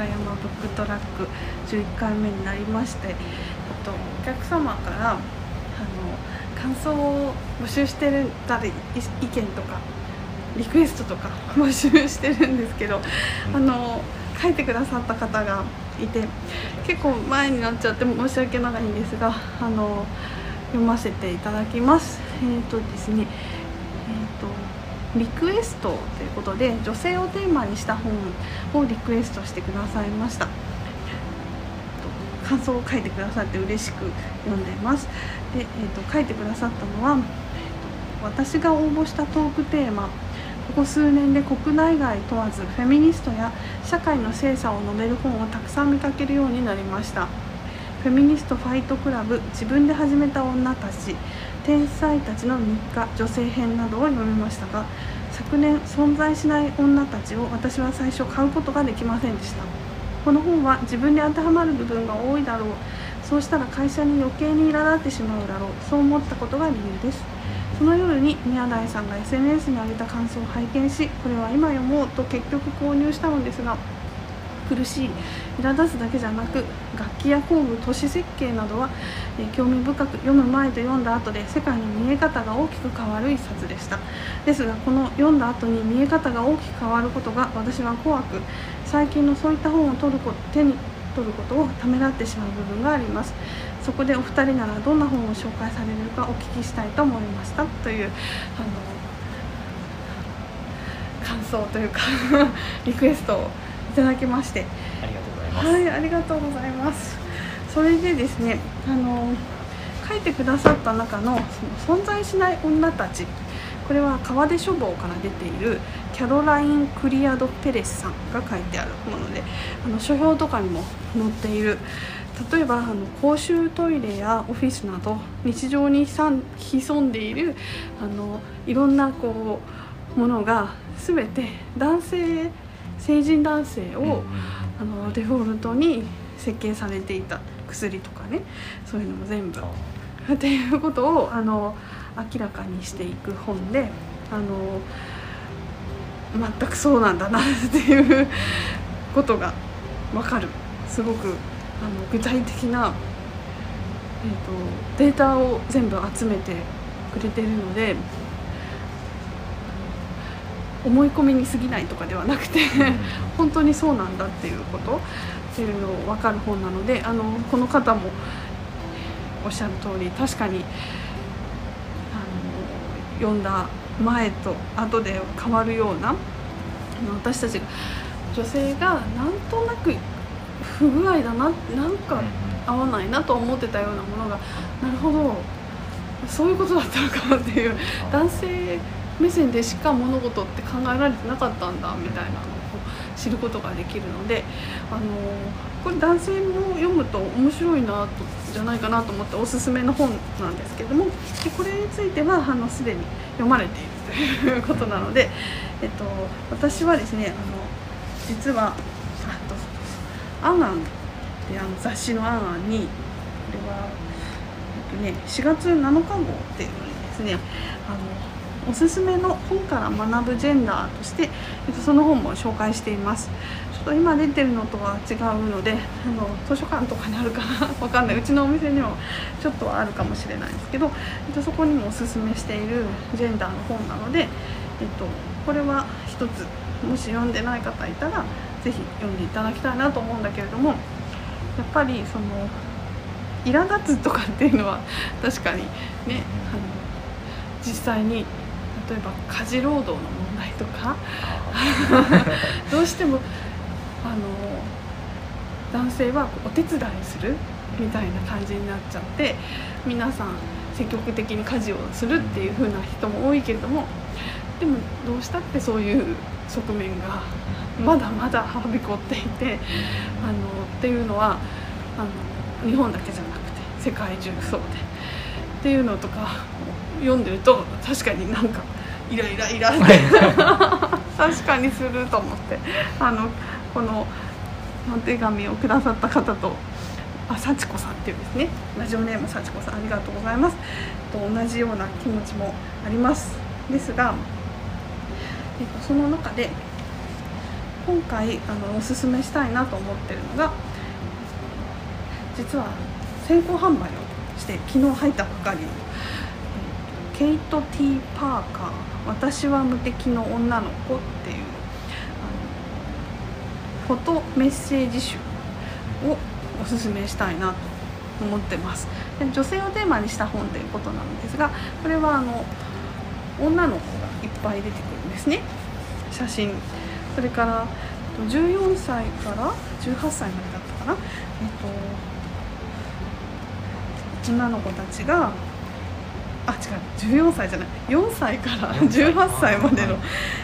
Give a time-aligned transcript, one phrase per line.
[0.00, 1.28] 高山ブックトラック
[1.68, 3.08] 11回目になりまして、
[3.84, 5.20] と、お客様からあの
[6.58, 8.72] 感想を募集してるたり
[9.20, 9.78] 意見とか
[10.56, 13.00] リクエストとか 募集してるんですけど
[13.54, 14.00] あの
[14.40, 15.64] 書いてくださった方が
[16.02, 16.24] いて
[16.86, 20.06] 結構前になっちゃって申し訳ないんですがあの
[20.68, 22.20] 読ませていただきます。
[22.42, 23.26] えーとですね
[25.16, 28.12] リクエストということで女性をテーマにした本
[28.74, 30.48] をリクエストしてくださいました。
[32.46, 34.04] 感想を書いてくださって嬉しく
[34.44, 35.06] 読んでます。
[35.54, 37.30] で、えーと、書いてくださったのは、えーと
[38.22, 40.04] 私が応募したトークテーマ。
[40.68, 43.50] ここ数年で国内外問わずフェミニストや
[43.84, 47.26] 社会の性差を述べる本をたくさん見かけるようになりました。
[48.02, 51.16] フェミニストファイトクラブ自分で始めた女たち。
[51.64, 54.84] 天才たちの日課女性編などを読みましたが
[55.32, 59.62] 昨年存在しない女たちを私は最初買うことができませんでした。
[60.24, 62.68] この本は自分に当てはまる部分が多いだろう。
[63.24, 65.70] そうしたら会社に余計に苛立ってしまうだろう。
[65.88, 67.22] そう思ったことが理由です。
[67.78, 73.74] その夜に宮台さんが SNS に上げた感想を拝見しこれは今読もうと結局購入したのですが
[74.70, 75.10] 苦しい
[75.60, 76.64] 苛立つだけじゃなく
[76.96, 78.88] 楽器や工具都市設計などは、
[79.38, 83.98] え興味深く読む前と読んだ後で世界の見え方が大きく変わる一冊でした。
[84.46, 88.40] ですがこの読んだ後に見え方が大きく変わることが私は怖く
[88.84, 90.74] 最近のそういった本を取るこ手に
[91.16, 93.34] 取ることをためらってしまう部分があります。
[93.82, 97.64] そこでお二人ならどんな本を紹介されるかお聞きしたいと思いました。
[97.82, 98.10] という
[98.56, 98.66] あの
[101.26, 102.00] 感想というか
[102.84, 103.50] リクエストを
[103.90, 104.64] ただきまして。
[105.02, 105.66] ありがとうございます。
[105.66, 107.18] はいありがとうございます。
[107.72, 109.32] それでですねあの
[110.08, 111.38] 書いてくださった中の
[111.86, 113.26] その存在しない女たち。
[113.86, 115.80] これは川出書房から出ている
[116.12, 119.42] キャロライン・クリアド・ペレスさんが書いてあるもので
[119.84, 121.76] あの書評とかにも載っている。
[122.52, 127.54] 例えばあの公衆トイレやオフィスなど日常に潜んでいる
[128.00, 129.60] あのいろんなこ
[130.16, 132.50] うものが全て男性
[133.00, 134.22] 成人男性を
[134.80, 136.04] あのデフォルトに
[136.36, 138.42] 設計されていた薬とかね
[138.86, 139.60] そういうのも全部。
[140.32, 141.74] っていうことをあの
[142.16, 143.88] 明らかにしていく本で
[144.30, 144.80] あの
[146.58, 148.28] 全くそうなんだなっていう
[149.14, 149.52] ことが
[150.12, 150.48] 分かる。
[150.88, 152.92] すごくあの具体的な、
[154.24, 156.54] えーと、データを全部集めて
[157.12, 157.94] くれてるので
[160.84, 162.60] 思い込みに過ぎないとかではなくて
[163.36, 168.02] 本当にそうなんだっていうことっていうのを分かる本なのであのこの方も
[169.44, 170.60] おっしゃる通り確かにあ
[173.18, 173.66] の読んだ
[174.02, 176.14] 前と後で変わるような
[177.14, 177.66] 私たちが
[178.34, 179.00] 女性がなん
[179.50, 179.94] となく
[180.78, 182.22] 不具合だななんか
[182.66, 184.38] 合わないなと思ってたようなものが
[184.82, 185.36] なるほど
[186.28, 187.76] そういうことだったのかっていう
[188.12, 188.78] 男性
[189.20, 192.40] 目線でしか物事って考えられてなかったんだみたいなのを
[193.16, 194.42] 知ることができるので
[194.90, 195.00] あの
[195.84, 198.08] これ男性も読むと面白いなと
[198.52, 200.10] じゃないかなと思っておすすめの本
[200.40, 201.10] なんですけどもで
[201.56, 203.00] これについてはあのすでに
[203.32, 205.28] 読まれているということなので、
[205.82, 206.04] えっと、
[206.50, 207.36] 私はですねあの
[208.26, 208.74] 実は
[210.42, 210.76] アンアンっ
[211.50, 212.86] てあの雑誌のアンアンにこ
[213.52, 213.88] れは、
[214.92, 217.34] えっとね、4月7日号っていうのにですね
[217.88, 217.98] あの
[218.70, 221.26] おすすめの本から学ぶジェンダーとして、え
[221.72, 223.28] っと、その本も紹介しています。
[223.74, 228.18] ちょっと今出てるのとは違うのであの図書館とかにあるかなわかんない。
[228.18, 228.92] うちのお店にも
[229.42, 232.84] ちょっとはあるかもしれないですけど、えっと、そこにもおすすめしている
[233.16, 234.28] ジェンダーの本なので、えっ
[234.98, 235.06] と、
[235.44, 236.46] これは一つ
[236.86, 238.24] もし読んでない方いたら
[238.62, 240.76] ぜひ読んでいただきたいなと思うんだけれどもやっ
[241.72, 242.48] ぱりその
[243.44, 244.80] 苛立つとかっていうのは
[245.22, 245.62] 確かに
[246.06, 246.22] ね
[246.52, 246.60] あの
[247.62, 248.24] 実際に
[248.90, 250.96] 例えば家事労働の問題とか
[252.72, 253.20] どうしても
[254.04, 254.18] あの
[255.72, 257.36] 男性はお手伝いする
[257.78, 259.36] みたいな感じになっちゃって
[259.86, 260.34] 皆さん
[260.74, 263.84] 積極的に家事をするっていう風な人も多いけれども
[264.58, 264.76] でも
[265.06, 266.16] どうしたってそういう
[266.48, 267.22] 側面が
[267.84, 269.58] まだまだはびこっていて
[270.24, 271.38] あのっていうのは
[271.96, 274.66] あの日本だけじゃなくて世界中そうで
[275.60, 276.44] っていうのとか
[276.98, 278.62] 読んでると確かになんか
[279.10, 279.70] イライライラ。
[279.70, 279.98] っ て
[281.16, 282.58] 確かにすると思って。
[282.98, 283.28] あの
[283.74, 284.06] この
[284.94, 286.52] お手紙をくださった方と
[287.28, 288.48] あ幸子さんっていうですね。
[288.78, 290.56] ラジオネーム幸子さんありがとうございます。
[291.12, 292.54] と同じような気持ちも
[292.84, 293.36] あります。
[293.70, 294.14] ですが、
[295.60, 296.50] えっと、その中で
[297.86, 300.52] 今回あのおすすめしたいなと思ってるのが
[302.36, 302.66] 実は
[303.26, 303.86] 先行販売を
[304.38, 305.58] して昨日入ったばかり。
[305.60, 305.68] の
[307.20, 308.70] ケイト・ティー・パーカー
[309.06, 311.36] 「私は無敵の女の子」っていう
[313.86, 315.18] フォトメッセージ集
[316.02, 316.16] を
[316.62, 317.54] おすすめしたいなと
[318.22, 318.88] 思ってます。
[319.18, 321.50] で女性をテーマにした本ということなんですが
[321.82, 322.42] これはあの
[323.38, 325.40] 女の子がいっぱい出てくるんですね。
[326.10, 326.54] 写真。
[327.14, 327.66] それから
[328.30, 329.52] 14歳から
[329.82, 330.96] 18歳までだったかな、
[331.42, 331.48] えっ
[334.24, 335.32] と、女の子たちが
[336.46, 336.56] あ違
[337.12, 339.96] う14歳じゃない4歳から18歳までの、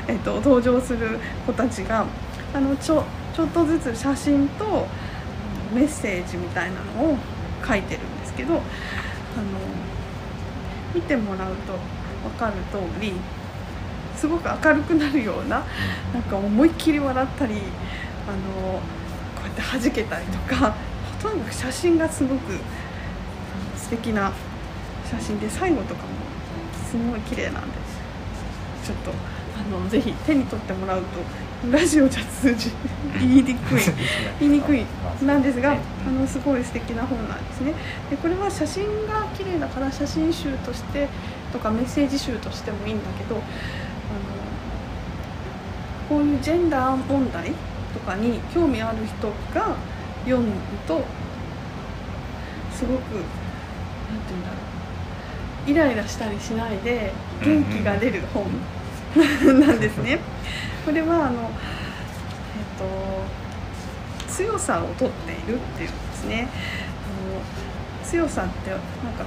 [0.08, 2.06] えっと、登場する子たちが
[2.54, 3.04] あのちょ
[3.34, 4.87] ちょっとずつ写真と
[5.75, 7.19] メッセージみたいなのを
[7.66, 8.62] 書いてるんですけどあの
[10.94, 11.75] 見てもらうと
[12.28, 13.12] 分かる通り
[14.16, 15.64] すごく明るくなるような
[16.14, 17.54] なんか思いっきり笑ったり
[18.26, 18.81] あの
[19.34, 20.75] こうやって弾けたりとか
[21.20, 22.52] とにかく写真がすごく
[23.76, 24.32] 素敵な
[25.10, 26.08] 写真で最後とかも
[26.90, 27.76] すごい綺麗なんで
[28.84, 31.06] ちょっとあのぜひ手に取ってもらうと
[31.70, 32.70] ラジオじゃ通じ
[33.18, 33.80] 言いにくい
[34.38, 34.84] 言いにくい。
[35.24, 35.76] なんですがあ
[36.10, 37.72] のすごい素敵な本なんですね。
[38.10, 41.08] でこれは写真が綺麗だから写真集として
[41.52, 43.42] とかメッセージ集としてもいいんだけどあの
[46.08, 47.52] こういうジェンダー問題
[47.94, 49.74] とかに興味ある人が
[50.24, 50.52] 読む
[50.86, 51.02] と
[52.72, 53.24] すごく何て
[54.28, 54.75] 言うんだろう。
[55.66, 57.12] イライラしたりしないで
[57.44, 58.44] 元気が出る本
[59.60, 60.20] なんですね。
[60.84, 61.48] これはあの、えっ
[64.26, 66.48] と、強さをとっているっていうんですね。
[67.04, 68.80] あの強さってなん
[69.14, 69.24] か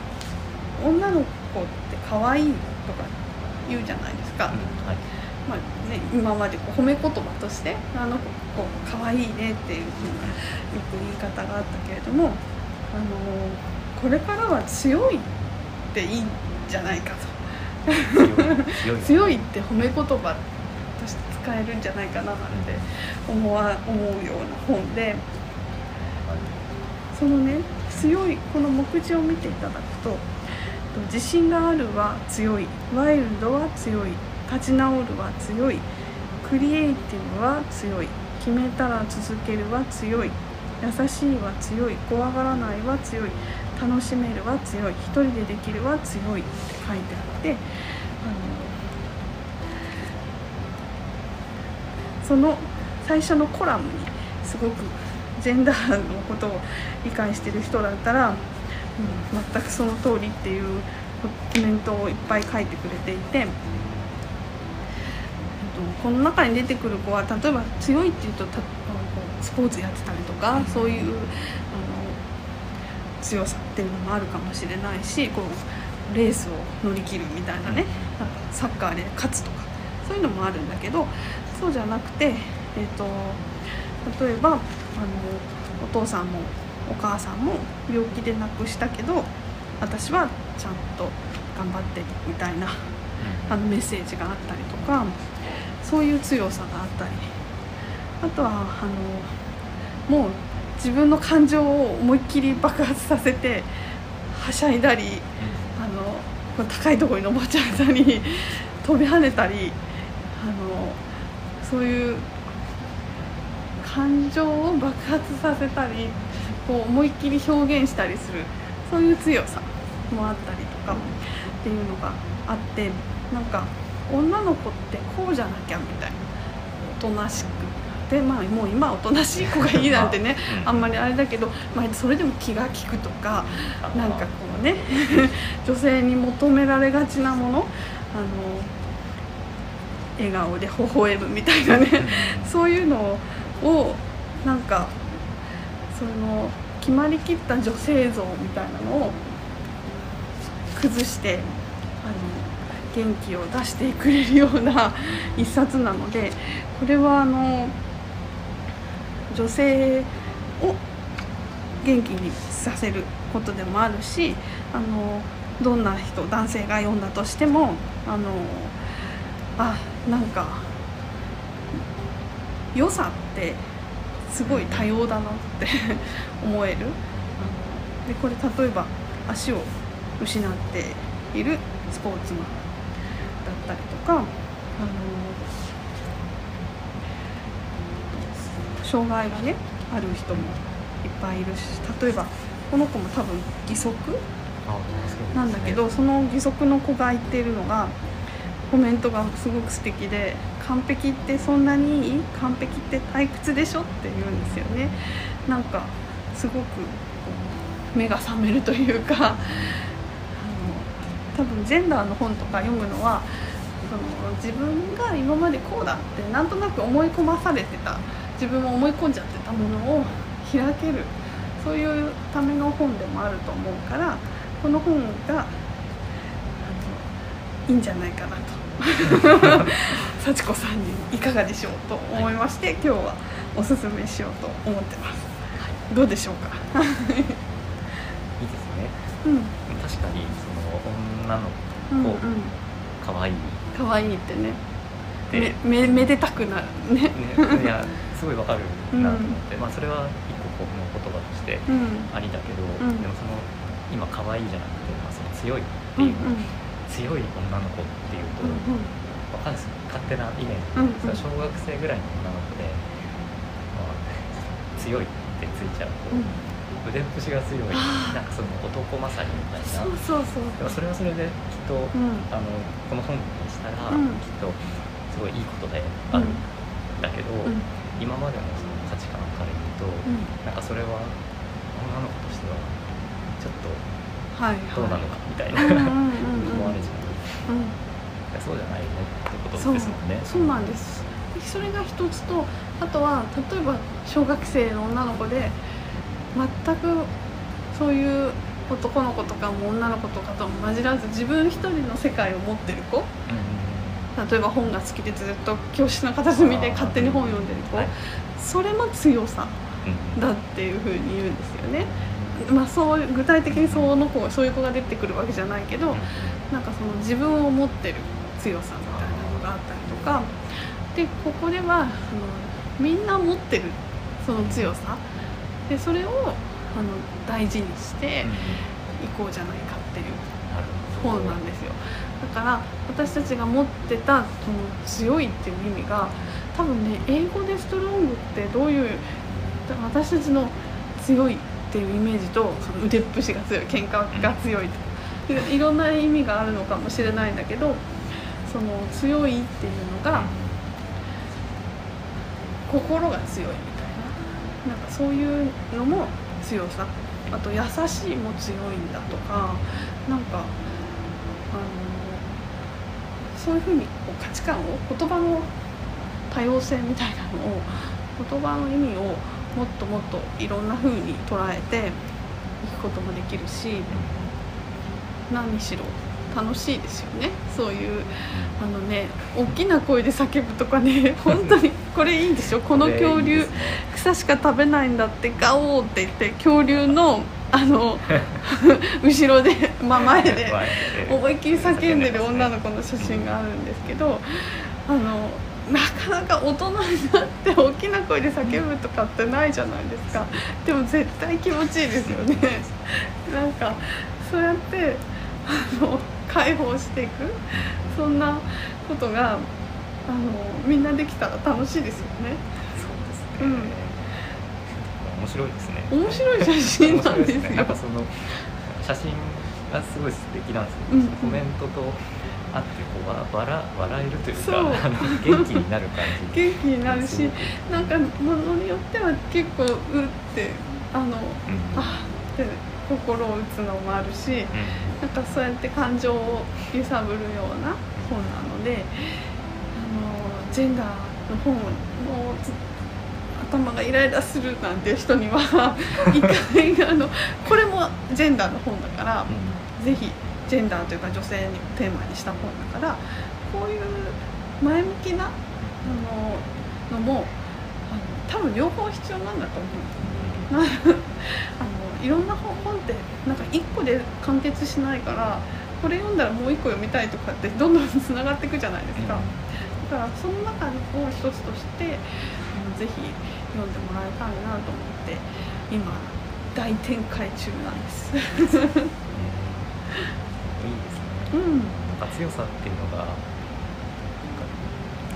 [0.86, 1.30] 女の子って
[2.10, 2.54] 可愛い
[2.88, 3.04] とか
[3.68, 4.46] 言うじゃないですか。
[4.46, 4.52] うん
[4.88, 4.98] はい
[5.50, 5.58] まあ
[5.90, 8.24] ね、今までこう褒め言葉として「あの子
[8.90, 10.36] 可愛いね」っていうふうなよ
[10.92, 12.34] く言い方があったけれどもあの
[14.00, 15.39] これからは強いって
[15.98, 16.28] いいん
[16.68, 17.30] じゃないかと。
[19.06, 22.74] 強いって褒め言葉として使えるんじゃないかななんて
[23.28, 25.16] 思わ思うような本で。
[27.20, 27.60] そのね
[27.90, 30.16] 強いこの目次を見ていただくと
[31.12, 32.66] 「自信があるは強い」
[32.96, 34.12] 「ワイルドは強い」
[34.50, 35.78] 「立ち直るは強い」
[36.50, 38.08] 「クリエイティブは強い」
[38.40, 40.32] 「決めたら続けるは強い」
[40.82, 43.30] 「優しいは強い」「怖がらないは強い」
[43.82, 46.50] 「楽しめるは強い」「一人でできるは強い」って
[46.88, 47.58] 書いてあってあの
[52.28, 52.58] その
[53.08, 53.90] 最初のコラムに
[54.44, 54.84] すごく
[55.42, 55.98] ジェンダーの
[56.28, 56.60] ことを
[57.04, 58.36] 理解してる人だったら、うん、
[59.54, 60.82] 全くその通りっていう
[61.54, 63.48] コメントをいっぱい書いてくれていて。
[66.04, 68.46] この中に出てくる子は例えば強いっていうと
[69.42, 71.16] スポーツやってたりとかそういう
[73.22, 75.42] 強さっていうのもあるかもしれないしこ
[76.14, 77.86] うレースを乗り切るみたいなね
[78.20, 78.30] なん。
[78.30, 79.64] かサッカーで勝つとか
[80.08, 81.06] そういうのもあるんだけど
[81.60, 83.06] そうじゃなくて、えーと、
[84.26, 84.60] 例えばあの
[85.84, 86.40] お父さんも
[86.90, 87.54] お母さんも
[87.92, 89.24] 病気で亡くしたけど
[89.80, 90.28] 私は
[90.58, 91.08] ちゃんと
[91.58, 92.68] 頑張ってみたいな
[93.50, 95.06] あのメッセージがあったりとか
[95.84, 97.12] そういう強さがあったり。
[98.22, 98.86] あとはあ
[100.12, 100.30] のもう
[100.80, 103.64] 自分の感情を思いっきり爆発させて
[104.42, 105.22] はしゃいだり
[106.60, 108.22] の高いところに登っちゃったり
[108.86, 109.72] 飛び跳ねたり
[110.44, 110.94] あの
[111.70, 112.18] そういう
[113.86, 116.08] 感情を爆発させたり
[116.68, 118.44] こう思いっきり表現したりする
[118.90, 119.62] そういう強さ
[120.12, 122.14] もあったりとかっていうのが
[122.48, 122.90] あって
[123.34, 123.66] なんか
[124.12, 126.16] 女の子ってこうじゃなきゃみたいな
[126.98, 127.48] おとなしく
[128.10, 130.36] でまあもう今おとなしい子がいいなんてね
[130.66, 130.80] あん。
[130.80, 133.46] まりあれだけど、まあ、それでも気が利くとか
[133.96, 134.26] なんかこ
[134.60, 134.76] うね
[135.68, 137.66] 女性に求められがちなものあの
[140.18, 141.88] 笑顔で微笑むみたいなね
[142.46, 143.18] そういうの
[143.64, 143.96] を
[144.46, 144.88] なんか
[145.98, 146.50] その
[146.82, 149.12] 決まりきった女性像みたいなのを
[150.82, 151.40] 崩して
[152.06, 154.92] あの元気を出してくれるような
[155.38, 156.32] 一冊なので
[156.80, 157.68] これはあの
[159.40, 160.00] 女性
[160.62, 160.76] を
[161.86, 164.36] 元気にさせることでもあるし
[164.74, 165.22] あの
[165.62, 167.72] どんな人男性が読んだとしても
[168.06, 168.30] あの
[169.58, 169.78] あ
[170.10, 170.46] なんか
[172.76, 173.54] 良さって
[174.30, 175.68] すごい多様だなって
[176.44, 176.88] 思える。
[178.08, 178.86] でこれ例えば
[179.30, 179.62] 足を
[180.22, 180.86] 失って
[181.38, 181.58] いる
[181.92, 182.42] スポーツマン
[183.46, 184.24] だったりとかあの
[188.90, 189.56] 障害がね
[189.94, 191.60] ある人もいっぱいいるし
[192.02, 192.26] 例えば
[192.72, 193.36] この子も多分
[193.68, 193.94] 義足
[195.36, 197.88] なんだけどその義足の子が言ってるのが
[198.72, 200.36] コメントがすごく素敵で
[200.68, 202.20] 「完璧ってそんなにいい？
[202.40, 204.90] 完璧って退屈でしょ?」って言うんですよね。
[205.48, 205.82] なんか
[206.36, 206.66] すごく
[207.96, 209.36] 目が覚めるというか あの
[211.36, 213.22] 多分ジェンダーの本とか読むのは
[213.90, 214.04] その
[214.36, 217.98] 自分が今までこうだってなんとなく思い込まされてた
[218.40, 220.04] 自分も思い込んじゃってたものを
[220.52, 221.04] 開ける。
[221.64, 224.18] そういうための本でもあると思うから
[224.64, 225.46] この本が
[227.68, 228.42] いいんじゃないかなと。
[230.24, 233.14] 幸子さんにいかがでしょうと思いまして、はい、今日は
[233.58, 235.20] おすすめしようと思ってます、
[235.60, 236.80] はい、どうでしょうか？
[236.80, 237.30] いいですね、
[239.26, 239.44] うん、
[239.82, 240.82] 確かにその
[241.28, 241.42] 女の
[241.90, 242.42] 子、うんうん、
[243.06, 243.32] かわい。
[243.32, 243.34] い
[243.78, 244.54] かわいいってね。
[245.32, 246.96] めめめでたくなる。
[246.96, 247.02] ね。
[247.02, 247.12] ね
[247.64, 247.84] いや
[248.20, 248.68] すごいわかる
[249.00, 251.56] なと思って、うん、まあそれは一個この言葉として
[252.12, 253.32] ありだけど、うん、でもその
[253.96, 255.64] 今可愛いじゃなくて、まあ、その強いっ
[255.96, 256.44] ていう、うんうん、
[256.92, 258.84] 強い女の子っていうと、うんうん、
[259.32, 262.68] わかんないです勝手なイメージ、うんうん、小学生ぐらいの女の子で、
[263.80, 263.96] まあ、
[264.84, 265.08] 強いっ
[265.40, 266.12] てついちゃうと、
[266.92, 269.68] 腕っぷしが強いなんかその男勝りみたいな。
[269.68, 270.44] そうそうそう。
[270.60, 271.32] でもそれはそれできっ
[271.68, 271.88] と、
[272.36, 272.44] あの
[272.90, 274.52] この本にしたら、きっと
[275.16, 276.36] すごいいいことであるん
[277.02, 277.32] だけど、
[278.00, 282.56] 今までのその価値観から言うと、うん、なんかそれは女の子としては
[283.42, 283.70] ちょっと
[284.76, 285.68] どうなのかみたいな思
[286.66, 286.96] われちゃ
[287.50, 287.66] う、うん、
[288.42, 290.22] そうじゃないよねってことですもんね。
[290.24, 290.48] そう。
[290.48, 291.04] なんです。
[291.42, 292.46] それが一つと
[292.80, 295.50] あとは例えば小学生の女の子で
[296.66, 297.06] 全く
[297.78, 298.32] そういう
[298.70, 303.04] 男の子とかも女の子とかとも混じらず自分一人の世界を持ってる子、うん
[304.30, 307.88] 例えば本が好きでずっと教室の片隅で勝手に本を読んでる子、はい、
[308.40, 309.48] それも強さ
[310.20, 311.86] だっていうふうに言うんですよね。
[312.50, 315.88] まあ、そう具体的にその子そういう子が出てくるわけじゃないけど
[316.52, 317.96] なんかその自分を持ってる
[318.42, 320.24] 強さみたいなのがあったりとか
[320.96, 322.22] でここではその
[322.80, 323.64] みんな持ってる
[324.26, 324.98] その強さ。
[325.70, 326.90] でそれをあの
[327.28, 328.26] 大事にして
[329.04, 330.06] いこうじゃないかっていう
[331.04, 331.72] 本なんですよ。
[332.22, 336.10] だから私たちが持ってたその強いっていう意味が
[336.56, 338.90] 多分ね英語でストロングってどういう
[339.84, 340.50] 私たちの
[341.04, 341.38] 強いっ
[341.72, 347.76] ていうイメージとその腕っぷしが強い喧嘩が強いとかいろんな意味があるのかもしれないんだけど
[348.52, 350.24] その強いっていうのが
[352.72, 356.08] 心が強いみたいななんかそういうのも
[356.44, 356.86] 強さ。
[357.32, 359.54] あと優しいも強いんだとか
[360.10, 360.44] なんかあの
[363.44, 363.88] そういうふうにこ
[364.20, 364.64] う価値観を
[364.98, 365.42] 言葉の
[366.34, 367.62] 多様性みたいなのを
[368.30, 369.14] 言葉の意味をもっ
[369.80, 371.92] ともっといろんなふうに捉えてい
[372.68, 373.82] くこともできるし
[375.34, 375.84] 何にしろ
[376.36, 377.30] 楽しいですよね。
[377.58, 378.04] そういう
[378.62, 382.60] あのね大きな声で叫ぶとかね 本当にこれいいんでしょ？
[382.62, 383.48] この恐竜
[383.96, 387.98] 草しか食べないんだってガオーって言って恐竜のあの
[389.04, 389.52] 後ろで、
[389.82, 390.54] まあ、前で
[391.10, 394.20] 思いっきり叫んでる女の子の写真があるんですけど
[394.88, 395.30] あの
[395.72, 396.76] なかなか大人に
[397.12, 400.26] なって大きな声で叫ぶとかってないじゃないですか。
[400.66, 402.36] でも絶対気持ちいいですよね。
[403.32, 403.74] なんか
[404.32, 404.96] そうやって
[405.48, 407.12] あの解放していく。
[407.96, 408.38] そんな
[408.88, 409.38] ことがあの
[410.66, 412.36] みんなできたら楽しいですよね。
[412.78, 413.89] そうですね、うん
[415.20, 415.84] 面白いですね。
[415.92, 417.42] 面白い写真なんですよ。
[417.42, 418.04] ね、なんかその
[418.86, 419.12] 写真
[419.72, 421.94] がすごい素敵なんですけど、うん、コメントと
[422.54, 424.52] あってこう笑笑えるというか
[425.24, 426.42] 元気になる感じ。
[426.42, 427.30] 元気になるし
[427.70, 429.74] なんかものによっては結構うっ
[430.34, 430.52] て
[430.94, 431.14] あの、うん、
[431.78, 432.02] あ
[432.34, 432.46] って
[432.90, 434.38] 心を打つのもあるし、うん、
[435.02, 436.42] なんかそうやって感情を
[436.74, 437.76] 揺さぶるような
[438.10, 438.84] 本なので
[439.78, 440.88] あのジェンダー
[441.30, 441.62] の本も
[443.50, 445.76] 頭がイライラするなんて人には
[446.14, 447.10] 一回あの
[447.48, 449.26] これもジェンダーの本だから、
[449.80, 450.12] うん、ぜひ
[450.48, 452.40] ジェンダーというか女性にテーマにした本
[452.72, 452.96] だから
[453.52, 453.82] こういう
[454.64, 455.30] 前向きなあ
[456.94, 457.26] ののも
[457.92, 460.00] あの多分両方必要なんだと思う。
[460.50, 462.96] あのいろんな本って
[463.28, 465.38] なんか1個で完結しないから
[465.82, 469.20] これ読んだらもう1個読みたいとかってどんどんつながっていくじゃないですか、
[469.92, 470.72] だからその中を
[471.10, 472.00] 一つとして
[472.80, 473.12] ぜひ
[473.54, 475.18] 読んでもらいたいなと思って
[475.72, 475.94] 今
[476.56, 478.16] 大展開中なんです。
[478.16, 478.70] いいですね、
[481.34, 483.06] うん、なんか強さっていうのが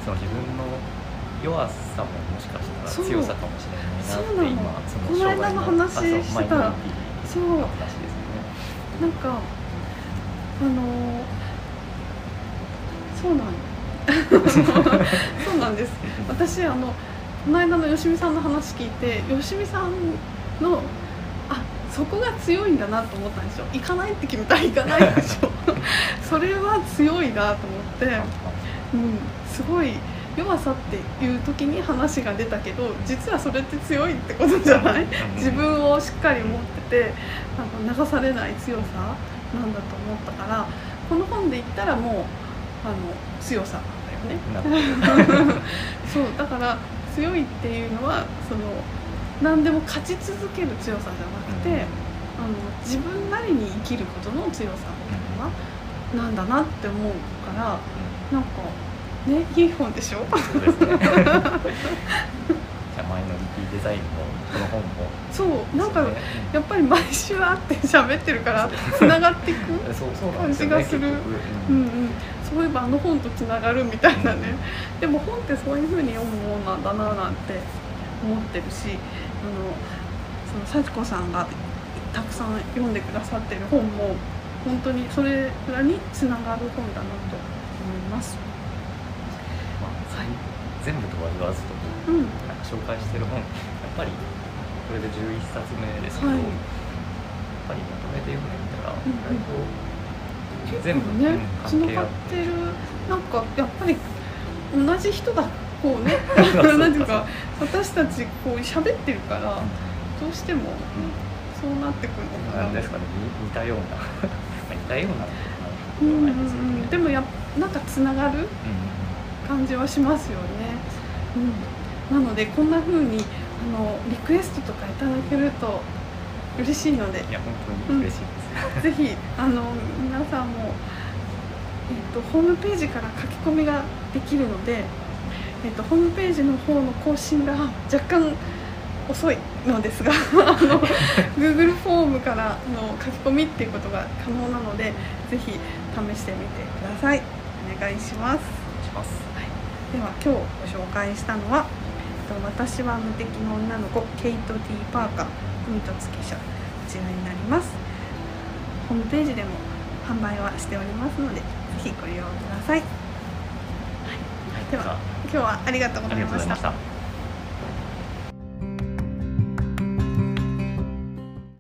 [0.04, 0.66] その自分の
[1.44, 5.08] 弱さももしかしたら強さかもしれないなって今その。
[5.08, 6.74] この間の話してた
[7.26, 7.44] そう。
[7.60, 8.32] 話ですね。
[9.02, 9.40] なんか
[10.62, 11.24] あの
[13.22, 13.48] そうなん。
[15.46, 15.92] そうなんです。
[16.28, 16.94] 私あの
[17.46, 19.92] この間のよしみさんの話聞いてよしみさん
[20.62, 20.82] の
[21.50, 23.66] あそこが強いんだなと思ったんですよ。
[23.74, 25.50] 行かないって決めたら行かないでしょ。
[26.24, 27.56] それは強いなと思っ
[28.00, 28.06] て、
[28.94, 29.18] うん、
[29.52, 29.94] すごい
[30.38, 30.76] 弱さっ
[31.20, 35.06] ていう時に話が出たけど実はそれって強いってことじゃない？
[35.36, 36.60] 自分をしっかり持っ
[36.90, 37.14] てて
[37.58, 38.84] あの流されない強さ
[39.54, 40.66] なんだと思ったから
[41.10, 42.14] この本で言ったらもう
[42.86, 42.96] あの
[43.42, 45.54] 強さなんだよね。
[46.12, 46.78] そうだから
[47.16, 48.62] 強いっていうのはその
[49.42, 52.54] 何でも勝ち続ける強さじゃなくて、うん、あの
[52.84, 54.76] 自分なりに生きることの強さ
[55.10, 57.12] みたいな、なんだなって思う
[57.46, 57.78] から、
[58.32, 58.62] うん、なんか
[59.28, 60.26] ねいい本でしょ？
[60.30, 60.88] そうですね。
[62.96, 64.04] じゃマイノリデザインの
[64.54, 64.86] この本も。
[65.32, 65.44] そ
[65.74, 66.10] うなんか、ね、
[66.54, 69.72] やっぱり毎週会って喋ってるからつながっていく
[70.38, 71.08] 感じがする、
[71.70, 72.10] うんうん
[72.54, 74.54] そういえばあの本とつながるみたいなね、
[75.02, 77.58] でも本ってそういうふうに読むもんなんだななんて
[78.24, 79.74] 思ってるしあの
[80.46, 81.48] その幸子さんが
[82.14, 84.16] たくさん読んでくださってる本も
[84.64, 87.36] 本当にそれらにつながる本だなと
[87.84, 88.38] 思います。
[89.82, 90.28] まあ、はい、
[90.86, 91.74] 全部とは言わずと
[92.14, 92.26] も、うん、
[92.62, 93.46] 紹介してる本やっ
[93.98, 94.12] ぱり
[94.88, 96.48] これで11冊目ですけど、はい、やっ
[97.68, 99.83] ぱりまとめて読んでみたら意外と。
[100.84, 102.52] 全部ねつながってる。
[103.10, 103.98] なんかやっぱり
[104.74, 105.44] 同じ人が
[105.82, 106.18] こうね。
[106.78, 107.26] なんていうか
[107.60, 109.62] 私たちこう喋ってるから
[110.20, 110.62] どうしても
[111.60, 112.64] そうなってくるのかな。
[112.64, 113.04] なんですかね
[113.44, 113.84] 似たような。
[114.74, 115.26] 似たような。
[116.02, 117.24] うんうんうん、でもや
[117.60, 118.48] なんかつながる
[119.48, 120.46] 感じはしますよね。
[122.12, 123.24] うん、なのでこんな風に
[123.76, 125.82] あのリクエストとかいただけると
[126.60, 127.20] 嬉しいので。
[127.20, 127.54] いや本
[127.88, 128.43] 当に嬉しいです、
[128.82, 129.64] ぜひあの
[130.02, 130.72] 皆さんも、
[131.90, 134.84] えーと、ホームページから書き込みができるので、
[135.66, 137.54] えーと、ホームページの方の更新が
[137.92, 138.34] 若干
[139.10, 139.38] 遅い
[139.68, 140.16] のですがあ
[140.64, 140.80] の
[141.38, 144.94] Google フォームからの書き込みっていうことが可能なので
[145.30, 147.22] ぜひ試してみてください。
[147.76, 148.64] お願いします。
[148.94, 149.48] はい、
[149.92, 150.34] では今
[150.66, 151.66] 日ご紹介したのは
[152.44, 155.26] 「私は無敵の女の子ケイト・ティー・パーカー
[155.68, 156.42] 海と月社」こ
[156.88, 157.70] ちらになります
[158.90, 159.50] ホームページでも
[160.08, 161.44] 販売はしておりますのでぜ
[161.84, 166.93] ひご利用ください、はい、では今日はありがとうございました